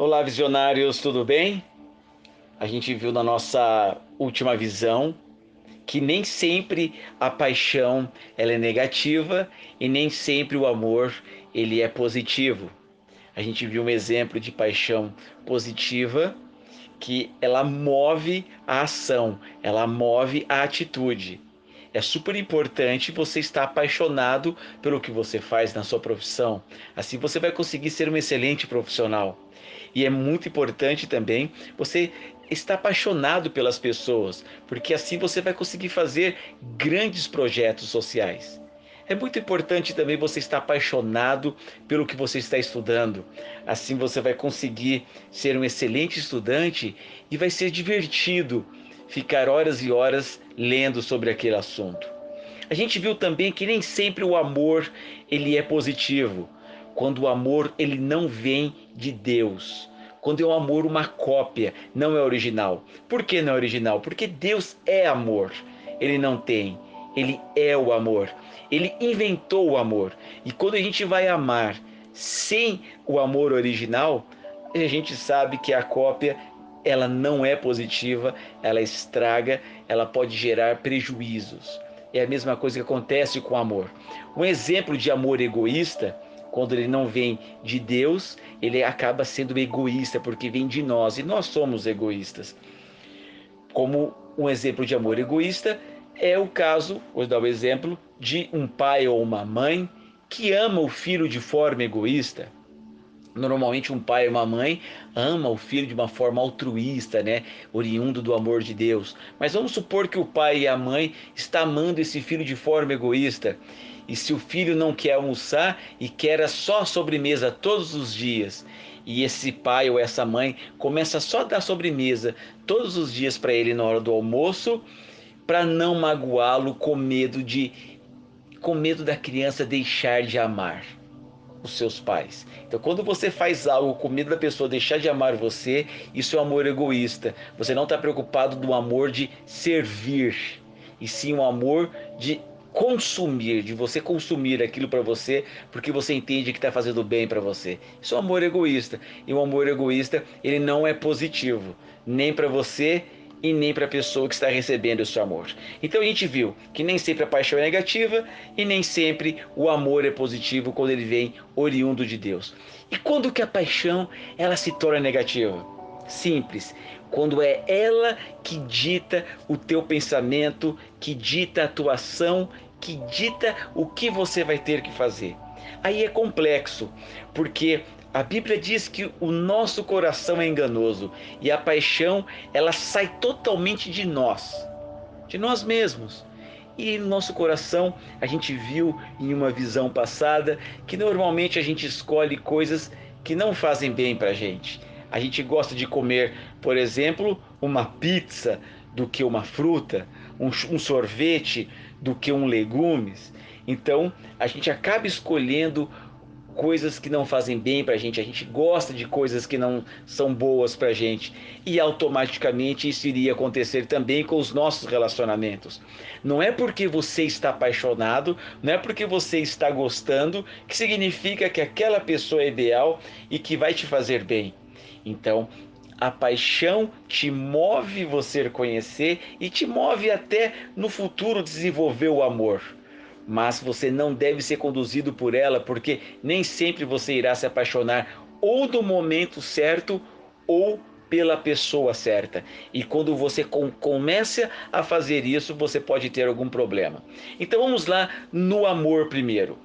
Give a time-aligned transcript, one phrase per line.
[0.00, 1.60] Olá, visionários, tudo bem?
[2.60, 5.12] A gente viu na nossa última visão
[5.84, 9.50] que nem sempre a paixão ela é negativa
[9.80, 11.12] e nem sempre o amor
[11.52, 12.70] ele é positivo.
[13.34, 15.12] A gente viu um exemplo de paixão
[15.44, 16.32] positiva
[17.00, 21.40] que ela move a ação, ela move a atitude.
[21.92, 26.62] É super importante você estar apaixonado pelo que você faz na sua profissão.
[26.94, 29.38] Assim você vai conseguir ser um excelente profissional.
[29.94, 32.12] E é muito importante também você
[32.50, 36.36] estar apaixonado pelas pessoas, porque assim você vai conseguir fazer
[36.76, 38.60] grandes projetos sociais.
[39.08, 43.24] É muito importante também você estar apaixonado pelo que você está estudando.
[43.66, 46.94] Assim você vai conseguir ser um excelente estudante
[47.30, 48.66] e vai ser divertido
[49.08, 52.06] ficar horas e horas lendo sobre aquele assunto.
[52.70, 54.90] A gente viu também que nem sempre o amor
[55.30, 56.48] ele é positivo.
[56.94, 59.88] Quando o amor ele não vem de Deus.
[60.20, 62.84] Quando é o amor uma cópia, não é original.
[63.08, 64.00] Por que não é original?
[64.00, 65.52] Porque Deus é amor.
[66.00, 66.78] Ele não tem.
[67.16, 68.28] Ele é o amor.
[68.70, 70.12] Ele inventou o amor.
[70.44, 71.80] E quando a gente vai amar
[72.12, 74.26] sem o amor original,
[74.74, 76.36] a gente sabe que a cópia
[76.84, 81.80] ela não é positiva, ela estraga, ela pode gerar prejuízos.
[82.12, 83.90] É a mesma coisa que acontece com o amor.
[84.36, 86.16] Um exemplo de amor egoísta,
[86.50, 91.22] quando ele não vem de Deus, ele acaba sendo egoísta porque vem de nós e
[91.22, 92.56] nós somos egoístas.
[93.72, 95.78] Como um exemplo de amor egoísta
[96.16, 99.88] é o caso, vou dar o um exemplo, de um pai ou uma mãe
[100.28, 102.48] que ama o filho de forma egoísta.
[103.38, 104.80] Normalmente um pai ou uma mãe
[105.14, 109.16] ama o filho de uma forma altruísta, né, oriundo do amor de Deus.
[109.38, 112.92] Mas vamos supor que o pai e a mãe está amando esse filho de forma
[112.92, 113.56] egoísta.
[114.08, 118.66] E se o filho não quer almoçar e quer só sobremesa todos os dias,
[119.06, 122.34] e esse pai ou essa mãe começa só a dar sobremesa
[122.66, 124.82] todos os dias para ele na hora do almoço,
[125.46, 127.72] para não magoá-lo com medo de
[128.60, 130.97] com medo da criança deixar de amar
[131.62, 132.46] os seus pais.
[132.66, 136.38] Então, quando você faz algo com medo da pessoa deixar de amar você, isso é
[136.38, 137.34] um amor egoísta.
[137.56, 140.36] Você não está preocupado do amor de servir,
[141.00, 142.40] e sim o um amor de
[142.72, 147.40] consumir, de você consumir aquilo para você, porque você entende que está fazendo bem para
[147.40, 147.78] você.
[148.00, 149.00] Isso é um amor egoísta.
[149.26, 151.74] E o um amor egoísta, ele não é positivo,
[152.06, 153.04] nem para você
[153.42, 155.48] e nem para a pessoa que está recebendo esse amor.
[155.82, 158.24] Então a gente viu que nem sempre a paixão é negativa
[158.56, 162.54] e nem sempre o amor é positivo quando ele vem oriundo de Deus.
[162.90, 165.64] E quando que a paixão ela se torna negativa?
[166.08, 166.74] Simples,
[167.10, 172.48] quando é ela que dita o teu pensamento, que dita a tua ação,
[172.80, 175.36] que dita o que você vai ter que fazer.
[175.82, 176.92] Aí é complexo,
[177.32, 183.08] porque a Bíblia diz que o nosso coração é enganoso e a paixão ela sai
[183.20, 184.54] totalmente de nós,
[185.28, 186.24] de nós mesmos.
[186.76, 191.86] E no nosso coração, a gente viu em uma visão passada que normalmente a gente
[191.86, 192.90] escolhe coisas
[193.24, 194.80] que não fazem bem para gente.
[195.10, 198.60] A gente gosta de comer, por exemplo, uma pizza
[198.98, 200.08] do que uma fruta,
[200.40, 201.68] um, um sorvete
[202.02, 203.32] do que um legumes.
[203.64, 205.88] Então, a gente acaba escolhendo
[206.56, 209.84] coisas que não fazem bem para a gente, a gente gosta de coisas que não
[210.04, 211.32] são boas para a gente
[211.64, 215.80] e automaticamente isso iria acontecer também com os nossos relacionamentos.
[216.24, 221.60] Não é porque você está apaixonado, não é porque você está gostando que significa que
[221.60, 222.98] aquela pessoa é ideal
[223.30, 224.52] e que vai te fazer bem.
[225.06, 225.48] Então,
[226.00, 232.62] a paixão te move você conhecer e te move até no futuro desenvolver o amor
[233.30, 238.26] mas você não deve ser conduzido por ela, porque nem sempre você irá se apaixonar
[238.40, 240.00] ou no momento certo
[240.46, 242.42] ou pela pessoa certa.
[242.72, 247.04] E quando você com, começa a fazer isso, você pode ter algum problema.
[247.38, 249.58] Então vamos lá no amor primeiro.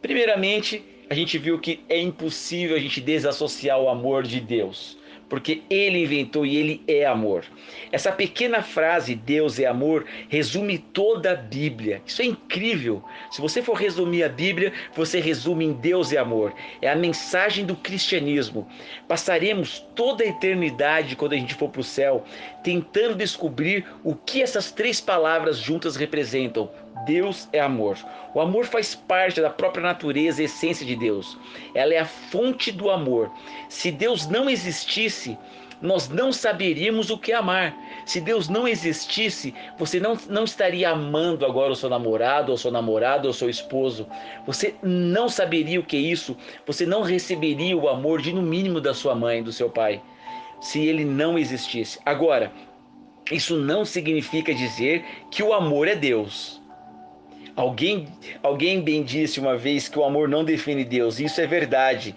[0.00, 4.96] Primeiramente, a gente viu que é impossível a gente desassociar o amor de Deus
[5.28, 7.44] porque ele inventou e ele é amor.
[7.90, 12.02] Essa pequena frase, Deus é amor, resume toda a Bíblia.
[12.06, 13.02] Isso é incrível.
[13.30, 16.54] Se você for resumir a Bíblia, você resume em Deus é amor.
[16.80, 18.68] É a mensagem do cristianismo.
[19.08, 22.24] Passaremos toda a eternidade, quando a gente for para o céu,
[22.62, 26.70] tentando descobrir o que essas três palavras juntas representam
[27.04, 27.98] Deus é amor.
[28.32, 31.36] O amor faz parte da própria natureza essência de Deus.
[31.74, 33.30] Ela é a fonte do amor.
[33.68, 35.36] Se Deus não existisse,
[35.82, 37.76] nós não saberíamos o que é amar.
[38.06, 42.70] Se Deus não existisse, você não, não estaria amando agora o seu namorado, ou seu
[42.70, 44.06] namorado, ou seu esposo.
[44.46, 46.36] Você não saberia o que é isso.
[46.66, 50.00] Você não receberia o amor de no mínimo da sua mãe, do seu pai,
[50.60, 51.98] se ele não existisse.
[52.06, 52.50] Agora,
[53.30, 56.62] isso não significa dizer que o amor é Deus.
[57.56, 58.08] Alguém,
[58.42, 61.20] alguém bem disse uma vez que o amor não define Deus.
[61.20, 62.14] Isso é verdade.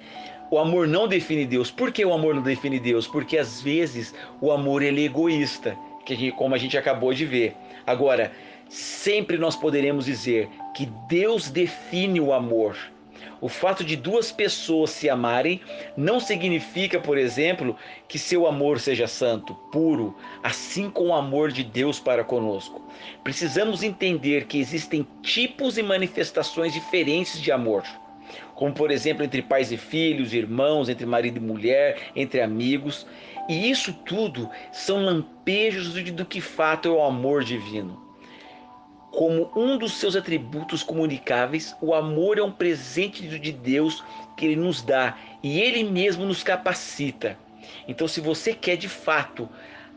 [0.49, 1.69] O amor não define Deus.
[1.69, 3.05] Por que o amor não define Deus?
[3.05, 7.13] Porque às vezes o amor ele é egoísta, que a gente, como a gente acabou
[7.13, 7.55] de ver.
[7.85, 8.31] Agora,
[8.67, 12.75] sempre nós poderemos dizer que Deus define o amor.
[13.39, 15.61] O fato de duas pessoas se amarem
[15.95, 17.75] não significa, por exemplo,
[18.07, 22.81] que seu amor seja santo, puro, assim como o amor de Deus para conosco.
[23.23, 27.83] Precisamos entender que existem tipos e manifestações diferentes de amor
[28.55, 33.05] como por exemplo entre pais e filhos, irmãos, entre marido e mulher, entre amigos.
[33.47, 38.06] E isso tudo são lampejos do que fato é o amor divino.
[39.17, 44.03] Como um dos seus atributos comunicáveis, o amor é um presente de Deus
[44.37, 47.35] que ele nos dá e ele mesmo nos capacita.
[47.87, 49.49] Então, se você quer de fato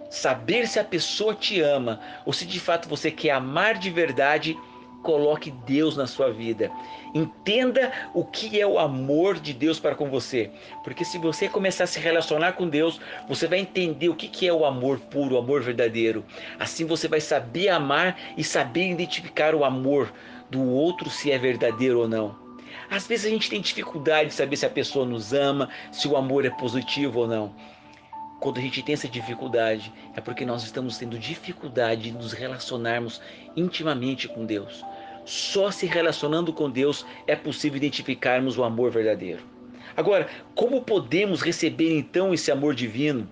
[0.09, 4.57] saber se a pessoa te ama ou se de fato você quer amar de verdade,
[5.03, 6.71] Coloque Deus na sua vida.
[7.15, 10.51] Entenda o que é o amor de Deus para com você.
[10.85, 14.53] Porque se você começar a se relacionar com Deus, você vai entender o que é
[14.53, 16.25] o amor puro, o amor verdadeiro.
[16.59, 20.13] Assim você vai saber amar e saber identificar o amor
[20.51, 22.37] do outro, se é verdadeiro ou não.
[22.91, 26.17] Às vezes a gente tem dificuldade de saber se a pessoa nos ama, se o
[26.17, 27.55] amor é positivo ou não.
[28.41, 33.21] Quando a gente tem essa dificuldade, é porque nós estamos tendo dificuldade de nos relacionarmos
[33.55, 34.83] intimamente com Deus.
[35.25, 39.43] Só se relacionando com Deus é possível identificarmos o amor verdadeiro.
[39.97, 43.29] Agora, como podemos receber então esse amor divino?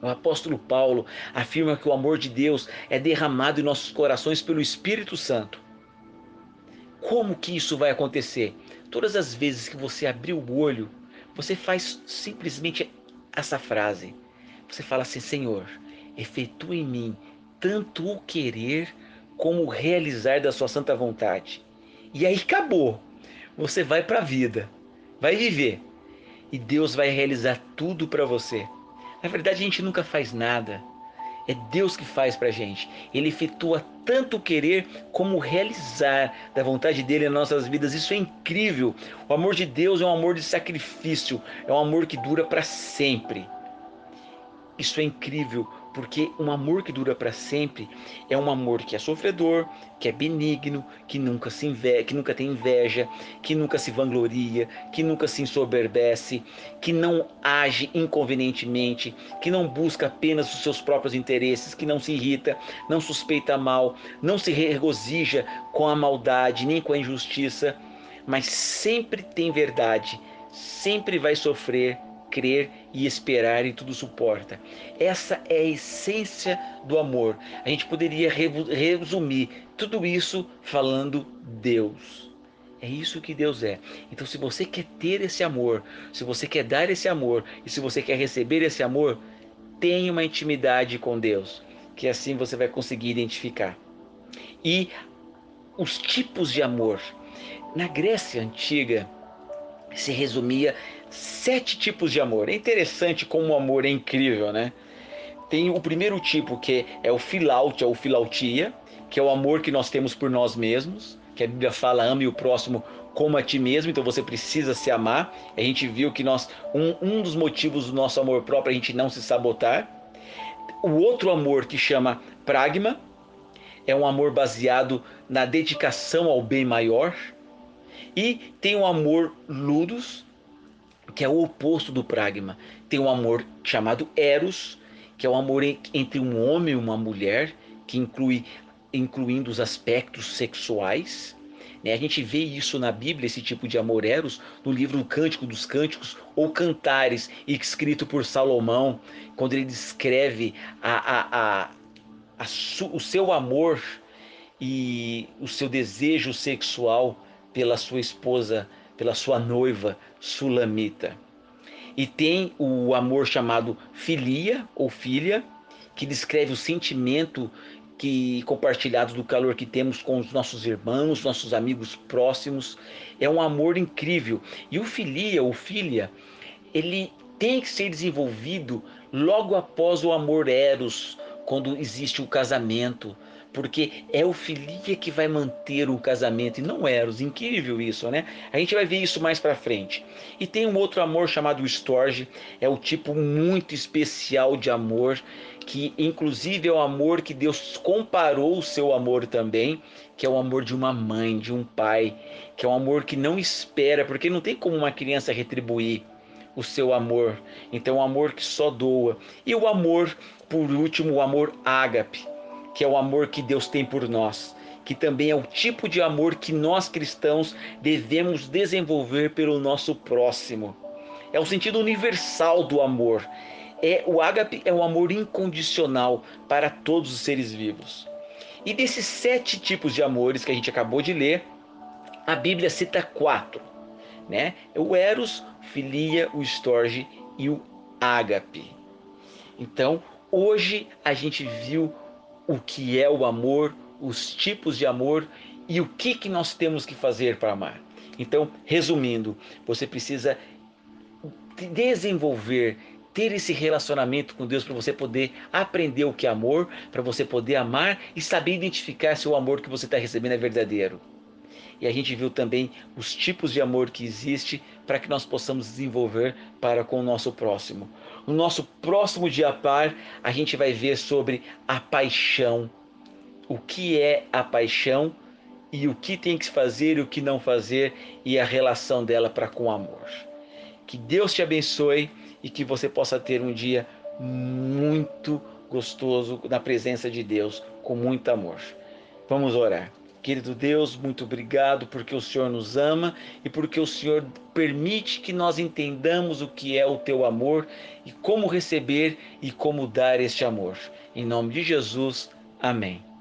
[0.00, 4.60] O apóstolo Paulo afirma que o amor de Deus é derramado em nossos corações pelo
[4.60, 5.60] Espírito Santo.
[7.00, 8.54] Como que isso vai acontecer?
[8.90, 10.90] Todas as vezes que você abrir o olho,
[11.34, 12.90] você faz simplesmente
[13.32, 14.14] essa frase.
[14.68, 15.66] Você fala assim: Senhor,
[16.16, 17.16] efetua em mim
[17.60, 18.92] tanto o querer
[19.42, 21.64] como realizar da sua santa vontade.
[22.14, 23.00] E aí acabou.
[23.58, 24.70] Você vai para a vida,
[25.20, 25.80] vai viver.
[26.52, 28.68] E Deus vai realizar tudo para você.
[29.20, 30.80] Na verdade, a gente nunca faz nada.
[31.48, 32.88] É Deus que faz para gente.
[33.12, 37.94] Ele efetua tanto querer como realizar da vontade dele nas nossas vidas.
[37.94, 38.94] Isso é incrível.
[39.28, 42.62] O amor de Deus é um amor de sacrifício, é um amor que dura para
[42.62, 43.44] sempre.
[44.78, 47.88] Isso é incrível, porque um amor que dura para sempre
[48.30, 49.66] é um amor que é sofredor,
[50.00, 53.08] que é benigno, que nunca se inveja, que nunca tem inveja,
[53.42, 56.42] que nunca se vangloria, que nunca se ensoberbece,
[56.80, 62.12] que não age inconvenientemente, que não busca apenas os seus próprios interesses, que não se
[62.12, 62.56] irrita,
[62.88, 67.76] não suspeita mal, não se regozija com a maldade nem com a injustiça,
[68.26, 70.18] mas sempre tem verdade,
[70.50, 71.98] sempre vai sofrer
[72.32, 74.58] crer e esperar e tudo suporta.
[74.98, 77.38] Essa é a essência do amor.
[77.64, 81.26] A gente poderia resumir tudo isso falando
[81.60, 82.32] Deus.
[82.80, 83.78] É isso que Deus é.
[84.10, 87.78] Então, se você quer ter esse amor, se você quer dar esse amor e se
[87.78, 89.18] você quer receber esse amor,
[89.78, 91.62] tenha uma intimidade com Deus,
[91.94, 93.78] que assim você vai conseguir identificar.
[94.64, 94.88] E
[95.76, 97.00] os tipos de amor.
[97.76, 99.08] Na Grécia antiga,
[99.94, 100.74] se resumia
[101.12, 102.48] sete tipos de amor.
[102.48, 104.72] É interessante como o amor é incrível, né?
[105.48, 108.72] Tem o primeiro tipo que é o filautia ou filautia,
[109.10, 112.26] que é o amor que nós temos por nós mesmos, que a Bíblia fala ame
[112.26, 112.82] o próximo
[113.14, 115.34] como a ti mesmo, então você precisa se amar.
[115.54, 118.74] A gente viu que nós um, um dos motivos do nosso amor próprio é a
[118.74, 119.88] gente não se sabotar.
[120.82, 122.98] O outro amor que chama pragma
[123.86, 127.14] é um amor baseado na dedicação ao bem maior.
[128.16, 130.24] E tem o amor ludus,
[131.14, 132.56] que é o oposto do pragma.
[132.88, 134.78] Tem um amor chamado eros,
[135.16, 137.54] que é o amor entre um homem e uma mulher,
[137.86, 138.44] que inclui
[138.92, 141.36] incluindo os aspectos sexuais.
[141.82, 141.92] Né?
[141.92, 145.64] A gente vê isso na Bíblia, esse tipo de amor eros, no livro Cântico dos
[145.64, 149.00] Cânticos ou Cantares, escrito por Salomão,
[149.36, 151.70] quando ele descreve a, a, a,
[152.38, 152.44] a
[152.92, 153.82] o seu amor
[154.60, 157.18] e o seu desejo sexual
[157.52, 161.18] pela sua esposa, pela sua noiva sulamita.
[161.96, 165.44] E tem o amor chamado filia ou filha,
[165.96, 167.50] que descreve o sentimento
[167.98, 172.78] que compartilhado do calor que temos com os nossos irmãos, nossos amigos próximos.
[173.20, 174.40] É um amor incrível.
[174.70, 176.10] E o filia ou filha,
[176.72, 183.16] ele tem que ser desenvolvido logo após o amor eros, quando existe o casamento,
[183.52, 187.20] porque é o filia que vai manter o casamento e não eros.
[187.20, 188.24] Incrível isso, né?
[188.52, 190.04] A gente vai ver isso mais para frente.
[190.40, 192.28] E tem um outro amor chamado storge,
[192.60, 195.20] é o tipo muito especial de amor
[195.62, 199.80] que inclusive é o amor que Deus comparou o seu amor também,
[200.16, 202.14] que é o amor de uma mãe, de um pai,
[202.56, 206.02] que é um amor que não espera, porque não tem como uma criança retribuir
[206.54, 207.40] o seu amor.
[207.72, 209.16] Então, o um amor que só doa.
[209.46, 210.16] E o amor,
[210.48, 212.26] por último, o amor ágape,
[212.74, 216.00] que é o amor que Deus tem por nós, que também é o tipo de
[216.00, 220.76] amor que nós cristãos devemos desenvolver pelo nosso próximo.
[221.32, 223.26] É o sentido universal do amor.
[223.82, 228.08] É o ágape é o amor incondicional para todos os seres vivos.
[228.64, 231.42] E desses sete tipos de amores que a gente acabou de ler,
[232.26, 233.60] a Bíblia cita quatro,
[234.28, 234.54] né?
[234.76, 237.60] O eros, filia, o storge e o
[238.00, 238.70] ágape.
[239.58, 241.92] Então, hoje a gente viu
[242.46, 245.26] o que é o amor, os tipos de amor
[245.68, 247.80] e o que, que nós temos que fazer para amar.
[248.18, 250.36] Então, resumindo, você precisa
[251.72, 252.76] desenvolver,
[253.14, 257.24] ter esse relacionamento com Deus para você poder aprender o que é amor, para você
[257.24, 261.00] poder amar e saber identificar se o amor que você está recebendo é verdadeiro.
[261.80, 265.66] E a gente viu também os tipos de amor que existe para que nós possamos
[265.66, 267.88] desenvolver para com o nosso próximo.
[268.26, 272.70] No nosso próximo dia par, a gente vai ver sobre a paixão.
[273.48, 275.14] O que é a paixão
[275.72, 277.92] e o que tem que fazer e o que não fazer
[278.24, 280.08] e a relação dela para com o amor.
[280.86, 282.10] Que Deus te abençoe
[282.42, 283.86] e que você possa ter um dia
[284.20, 285.40] muito
[285.70, 288.60] gostoso na presença de Deus, com muito amor.
[289.28, 289.90] Vamos orar.
[290.22, 294.24] Querido Deus, muito obrigado porque o Senhor nos ama e porque o Senhor
[294.54, 297.66] permite que nós entendamos o que é o teu amor
[298.06, 300.78] e como receber e como dar este amor.
[301.12, 303.11] Em nome de Jesus, amém.